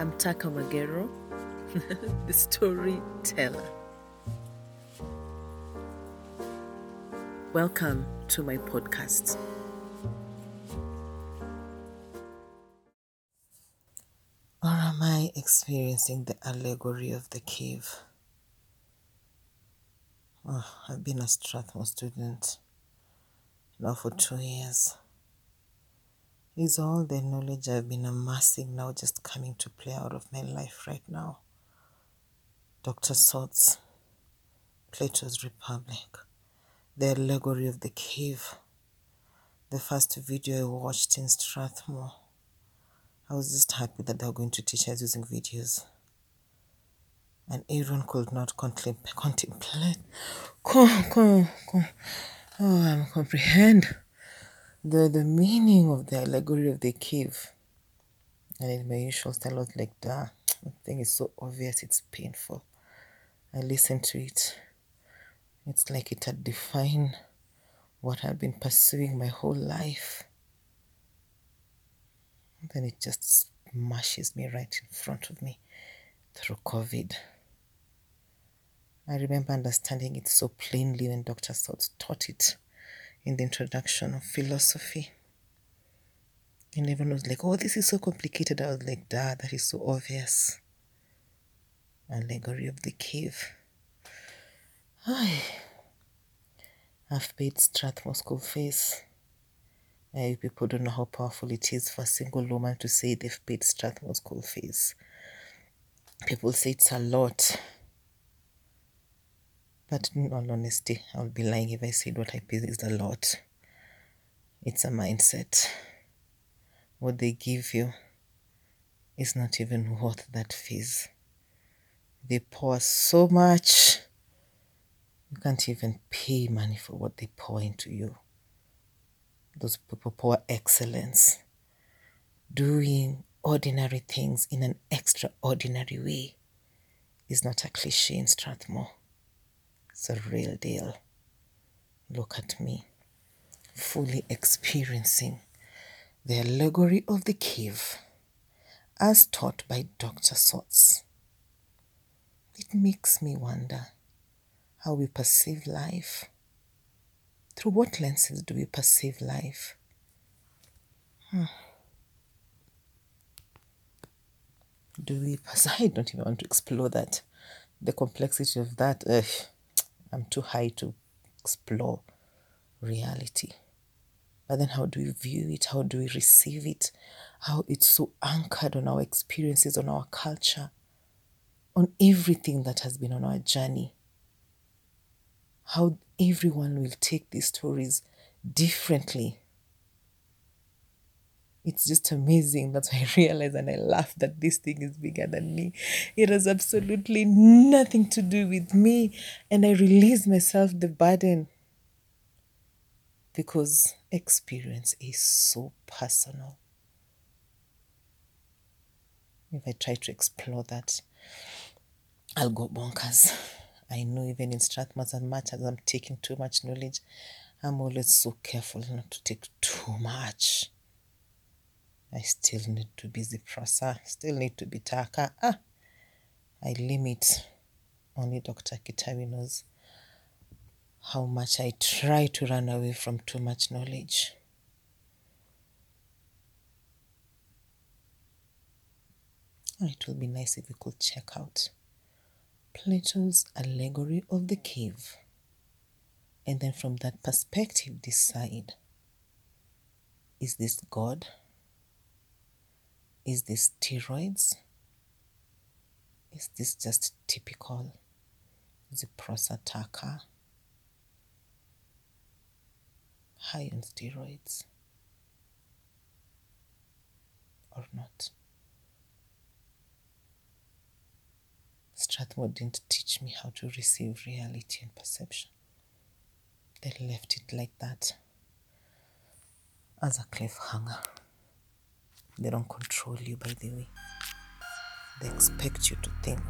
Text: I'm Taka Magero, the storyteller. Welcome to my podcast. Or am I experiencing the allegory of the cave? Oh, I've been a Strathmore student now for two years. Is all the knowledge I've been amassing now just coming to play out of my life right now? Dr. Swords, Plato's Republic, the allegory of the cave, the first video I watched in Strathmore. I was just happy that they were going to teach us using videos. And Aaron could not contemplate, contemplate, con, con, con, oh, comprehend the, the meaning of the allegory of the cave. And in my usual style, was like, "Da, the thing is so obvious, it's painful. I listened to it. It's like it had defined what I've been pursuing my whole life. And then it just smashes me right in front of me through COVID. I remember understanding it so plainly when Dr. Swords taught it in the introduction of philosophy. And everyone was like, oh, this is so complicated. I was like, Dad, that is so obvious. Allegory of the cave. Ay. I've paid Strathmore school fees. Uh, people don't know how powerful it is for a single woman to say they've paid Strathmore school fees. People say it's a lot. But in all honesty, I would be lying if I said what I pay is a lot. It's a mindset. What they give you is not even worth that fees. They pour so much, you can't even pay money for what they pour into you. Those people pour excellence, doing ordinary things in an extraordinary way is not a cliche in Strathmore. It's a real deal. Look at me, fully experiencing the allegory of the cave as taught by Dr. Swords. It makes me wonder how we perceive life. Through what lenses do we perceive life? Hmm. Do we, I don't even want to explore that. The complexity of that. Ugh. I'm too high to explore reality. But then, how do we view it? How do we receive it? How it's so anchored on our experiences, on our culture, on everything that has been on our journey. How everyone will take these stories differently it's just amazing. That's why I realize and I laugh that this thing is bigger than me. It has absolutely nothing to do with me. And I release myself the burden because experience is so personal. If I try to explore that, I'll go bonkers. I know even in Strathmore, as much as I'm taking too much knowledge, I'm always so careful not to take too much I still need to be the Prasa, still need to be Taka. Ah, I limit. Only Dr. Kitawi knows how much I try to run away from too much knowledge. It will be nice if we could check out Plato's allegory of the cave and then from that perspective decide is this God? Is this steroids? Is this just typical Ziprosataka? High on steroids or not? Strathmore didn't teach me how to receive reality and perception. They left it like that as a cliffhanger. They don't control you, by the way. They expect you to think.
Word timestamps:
I'm 0.00 0.12
Taka 0.12 0.48
Magero, 0.48 1.10
the 2.26 2.32
storyteller. 2.32 3.62
Welcome 7.52 8.06
to 8.28 8.42
my 8.42 8.56
podcast. 8.56 9.36
Or 14.62 14.70
am 14.70 15.02
I 15.02 15.32
experiencing 15.36 16.24
the 16.24 16.36
allegory 16.48 17.10
of 17.10 17.28
the 17.28 17.40
cave? 17.40 17.96
Oh, 20.48 20.64
I've 20.88 21.04
been 21.04 21.18
a 21.18 21.28
Strathmore 21.28 21.84
student 21.84 22.56
now 23.78 23.92
for 23.92 24.10
two 24.12 24.38
years. 24.38 24.96
Is 26.60 26.78
all 26.78 27.04
the 27.04 27.22
knowledge 27.22 27.70
I've 27.70 27.88
been 27.88 28.04
amassing 28.04 28.76
now 28.76 28.92
just 28.92 29.22
coming 29.22 29.54
to 29.60 29.70
play 29.70 29.94
out 29.94 30.12
of 30.12 30.30
my 30.30 30.42
life 30.42 30.86
right 30.86 31.00
now? 31.08 31.38
Dr. 32.82 33.14
Swords, 33.14 33.78
Plato's 34.92 35.42
Republic, 35.42 36.18
the 36.98 37.12
allegory 37.12 37.66
of 37.66 37.80
the 37.80 37.88
cave, 37.88 38.56
the 39.70 39.78
first 39.78 40.14
video 40.16 40.60
I 40.60 40.82
watched 40.82 41.16
in 41.16 41.30
Strathmore. 41.30 42.12
I 43.30 43.32
was 43.36 43.52
just 43.52 43.72
happy 43.72 44.02
that 44.02 44.18
they 44.18 44.26
were 44.26 44.34
going 44.34 44.50
to 44.50 44.60
teach 44.60 44.86
us 44.90 45.00
using 45.00 45.24
videos. 45.24 45.86
And 47.48 47.64
Aaron 47.70 48.04
could 48.06 48.32
not 48.32 48.54
contemplate, 48.58 48.96
contemplate, 49.16 49.96
con, 50.62 51.04
con, 51.10 51.48
con, 51.66 51.88
oh, 52.60 53.06
comprehend 53.14 53.96
the, 54.84 55.08
the 55.08 55.24
meaning 55.24 55.90
of 55.90 56.06
the 56.06 56.20
allegory 56.20 56.70
of 56.70 56.80
the 56.80 56.92
cave. 56.92 57.52
And 58.58 58.70
in 58.70 58.88
my 58.88 58.96
usual 58.96 59.32
style, 59.32 59.56
was 59.56 59.74
like, 59.76 59.98
"Da, 60.00 60.28
the 60.62 60.70
thing 60.84 61.00
is 61.00 61.10
so 61.10 61.30
obvious, 61.38 61.82
it's 61.82 62.02
painful. 62.10 62.64
I 63.54 63.60
listened 63.60 64.04
to 64.04 64.18
it. 64.18 64.58
It's 65.66 65.90
like 65.90 66.12
it 66.12 66.24
had 66.24 66.44
defined 66.44 67.16
what 68.00 68.24
I've 68.24 68.38
been 68.38 68.54
pursuing 68.54 69.18
my 69.18 69.26
whole 69.26 69.54
life. 69.54 70.24
And 72.60 72.70
then 72.74 72.84
it 72.84 73.00
just 73.00 73.48
smashes 73.70 74.36
me 74.36 74.48
right 74.52 74.80
in 74.82 74.88
front 74.90 75.30
of 75.30 75.42
me 75.42 75.58
through 76.34 76.58
COVID. 76.64 77.14
I 79.08 79.16
remember 79.16 79.52
understanding 79.52 80.16
it 80.16 80.28
so 80.28 80.48
plainly 80.48 81.08
when 81.08 81.22
Dr. 81.22 81.52
Swords 81.52 81.90
taught 81.98 82.28
it 82.28 82.56
in 83.24 83.36
the 83.36 83.44
introduction 83.44 84.14
of 84.14 84.24
philosophy. 84.24 85.10
And 86.76 86.88
everyone 86.88 87.14
was 87.14 87.26
like, 87.26 87.44
oh, 87.44 87.56
this 87.56 87.76
is 87.76 87.88
so 87.88 87.98
complicated. 87.98 88.60
I 88.60 88.68
was 88.68 88.82
like, 88.84 89.08
Dad, 89.08 89.40
that 89.40 89.52
is 89.52 89.64
so 89.64 89.82
obvious. 89.86 90.60
Allegory 92.08 92.66
of 92.66 92.82
the 92.82 92.92
cave. 92.92 93.52
Ay. 95.06 95.42
I've 97.10 97.36
paid 97.36 97.58
Strathmore 97.58 98.14
school 98.14 98.38
fees. 98.38 99.02
Uh, 100.14 100.34
people 100.40 100.68
don't 100.68 100.84
know 100.84 100.90
how 100.90 101.06
powerful 101.06 101.50
it 101.50 101.72
is 101.72 101.90
for 101.90 102.02
a 102.02 102.06
single 102.06 102.46
woman 102.46 102.76
to 102.78 102.88
say 102.88 103.16
they've 103.16 103.40
paid 103.44 103.64
Strathmore 103.64 104.14
school 104.14 104.42
fees. 104.42 104.94
People 106.26 106.52
say 106.52 106.70
it's 106.70 106.92
a 106.92 106.98
lot. 107.00 107.60
But 109.90 110.10
in 110.14 110.32
all 110.32 110.48
honesty, 110.48 111.02
I 111.12 111.20
would 111.20 111.34
be 111.34 111.42
lying 111.42 111.70
if 111.70 111.82
I 111.82 111.90
said 111.90 112.16
what 112.16 112.32
I 112.32 112.38
pay 112.38 112.58
is 112.58 112.80
a 112.84 112.90
lot. 112.90 113.40
It's 114.62 114.84
a 114.84 114.88
mindset. 114.88 115.66
What 117.00 117.18
they 117.18 117.32
give 117.32 117.74
you 117.74 117.92
is 119.18 119.34
not 119.34 119.60
even 119.60 119.98
worth 119.98 120.28
that 120.32 120.52
fees. 120.52 121.08
They 122.28 122.38
pour 122.38 122.78
so 122.78 123.26
much, 123.26 123.98
you 125.28 125.38
can't 125.38 125.68
even 125.68 125.98
pay 126.08 126.46
money 126.46 126.76
for 126.76 126.92
what 126.92 127.16
they 127.16 127.28
pour 127.36 127.60
into 127.60 127.90
you. 127.90 128.14
Those 129.60 129.76
people 129.76 130.12
pour 130.16 130.38
excellence, 130.48 131.38
doing 132.52 133.24
ordinary 133.42 134.04
things 134.06 134.46
in 134.52 134.62
an 134.62 134.76
extraordinary 134.88 135.98
way 135.98 136.36
is 137.28 137.44
not 137.44 137.64
a 137.64 137.70
cliche 137.70 138.16
in 138.16 138.28
Strathmore. 138.28 138.90
It's 140.00 140.08
a 140.08 140.30
real 140.30 140.56
deal. 140.56 140.96
Look 142.08 142.38
at 142.38 142.58
me, 142.58 142.86
fully 143.74 144.24
experiencing 144.30 145.40
the 146.24 146.38
allegory 146.38 147.04
of 147.06 147.24
the 147.26 147.34
cave 147.34 147.98
as 148.98 149.26
taught 149.26 149.62
by 149.68 149.88
Dr. 149.98 150.36
Swords. 150.36 151.04
It 152.58 152.72
makes 152.72 153.20
me 153.20 153.36
wonder 153.36 153.88
how 154.86 154.94
we 154.94 155.06
perceive 155.06 155.66
life. 155.66 156.24
Through 157.54 157.72
what 157.72 158.00
lenses 158.00 158.42
do 158.42 158.54
we 158.54 158.64
perceive 158.64 159.20
life? 159.20 159.76
Hmm. 161.30 161.44
Do 165.04 165.20
we, 165.20 165.38
I 165.78 165.88
don't 165.88 166.08
even 166.14 166.24
want 166.24 166.38
to 166.38 166.46
explore 166.46 166.88
that. 166.88 167.20
The 167.82 167.92
complexity 167.92 168.60
of 168.60 168.76
that. 168.76 169.04
Ugh. 169.06 169.24
I'm 170.12 170.26
too 170.30 170.40
high 170.40 170.68
to 170.76 170.94
explore 171.38 172.00
reality. 172.80 173.50
But 174.48 174.58
then, 174.58 174.68
how 174.68 174.86
do 174.86 175.00
we 175.00 175.10
view 175.10 175.48
it? 175.50 175.66
How 175.66 175.82
do 175.82 175.98
we 175.98 176.08
receive 176.08 176.66
it? 176.66 176.90
How 177.40 177.64
it's 177.68 177.86
so 177.86 178.10
anchored 178.22 178.74
on 178.74 178.88
our 178.88 179.00
experiences, 179.00 179.78
on 179.78 179.88
our 179.88 180.06
culture, 180.10 180.70
on 181.76 181.92
everything 182.00 182.64
that 182.64 182.80
has 182.80 182.98
been 182.98 183.12
on 183.12 183.24
our 183.24 183.38
journey. 183.38 183.94
How 185.64 185.98
everyone 186.18 186.82
will 186.82 186.92
take 187.00 187.30
these 187.30 187.46
stories 187.46 188.02
differently 188.52 189.38
it's 191.64 191.86
just 191.86 192.10
amazing. 192.12 192.72
That's 192.72 192.92
why 192.92 193.00
I 193.00 193.08
realize 193.16 193.54
and 193.54 193.70
I 193.70 193.76
laugh 193.76 194.14
that 194.16 194.40
this 194.40 194.58
thing 194.58 194.82
is 194.82 194.96
bigger 194.96 195.26
than 195.26 195.54
me. 195.54 195.72
It 196.16 196.30
has 196.30 196.46
absolutely 196.46 197.24
nothing 197.24 198.08
to 198.10 198.22
do 198.22 198.48
with 198.48 198.74
me. 198.74 199.12
And 199.50 199.66
I 199.66 199.72
release 199.72 200.26
myself 200.26 200.72
the 200.74 200.88
burden 200.88 201.48
because 203.34 203.94
experience 204.10 204.94
is 205.00 205.18
so 205.18 205.72
personal. 205.86 206.56
If 209.52 209.62
I 209.66 209.72
try 209.72 209.94
to 209.94 210.12
explore 210.12 210.62
that, 210.64 211.00
I'll 212.36 212.50
go 212.50 212.68
bonkers. 212.68 213.36
I 213.90 214.04
know 214.04 214.28
even 214.28 214.52
in 214.52 214.60
Strathmore, 214.60 215.02
as 215.02 215.20
much 215.20 215.52
as 215.52 215.60
I'm 215.62 215.78
taking 215.84 216.18
too 216.22 216.36
much 216.38 216.64
knowledge, 216.64 217.00
I'm 217.60 217.80
always 217.80 218.14
so 218.14 218.36
careful 218.44 218.84
not 218.88 219.10
to 219.10 219.22
take 219.24 219.48
too 219.60 219.98
much 219.98 220.70
I 222.12 222.20
still 222.20 222.60
need 222.68 222.88
to 222.96 223.08
be 223.08 223.22
the 223.22 223.38
Prasa, 223.38 223.98
still 224.04 224.34
need 224.34 224.56
to 224.58 224.66
be 224.66 224.80
Taka. 224.80 225.32
Ah, 225.42 225.58
I 226.62 226.74
limit. 226.78 227.46
Only 228.16 228.40
Dr. 228.40 228.76
Kitawi 228.76 229.28
knows 229.28 229.64
how 231.12 231.24
much 231.24 231.60
I 231.60 231.72
try 231.78 232.26
to 232.26 232.46
run 232.46 232.68
away 232.68 232.92
from 232.92 233.20
too 233.20 233.38
much 233.38 233.70
knowledge. 233.70 234.32
It 239.80 240.06
will 240.06 240.14
be 240.14 240.26
nice 240.26 240.58
if 240.58 240.68
we 240.68 240.74
could 240.78 240.98
check 240.98 241.30
out 241.36 241.70
Plato's 242.74 243.46
allegory 243.56 244.22
of 244.30 244.48
the 244.48 244.56
cave 244.56 245.16
and 246.46 246.60
then 246.60 246.72
from 246.72 246.96
that 246.96 247.22
perspective 247.22 248.02
decide 248.02 248.74
is 250.40 250.56
this 250.56 250.80
God? 250.90 251.26
Is 253.24 253.42
this 253.42 253.70
steroids? 253.80 254.54
Is 256.32 256.48
this 256.56 256.74
just 256.74 257.14
typical 257.26 257.94
Ziprosataka? 258.94 260.20
High 263.38 263.70
on 263.72 263.80
steroids 263.82 264.64
or 267.76 267.84
not? 267.94 268.30
Strathmore 271.94 272.48
didn't 272.48 272.80
teach 272.88 273.20
me 273.20 273.34
how 273.42 273.52
to 273.56 273.66
receive 273.76 274.24
reality 274.26 274.80
and 274.82 274.94
perception. 274.94 275.50
They 276.80 276.94
left 277.00 277.36
it 277.36 277.54
like 277.54 277.78
that 277.78 278.16
as 280.02 280.18
a 280.18 280.22
cliffhanger. 280.24 281.04
They 282.40 282.48
don't 282.48 282.68
control 282.68 283.16
you, 283.20 283.36
by 283.36 283.52
the 283.60 283.70
way. 283.70 283.88
They 285.20 285.28
expect 285.28 285.90
you 285.90 285.96
to 286.02 286.10
think. 286.22 286.40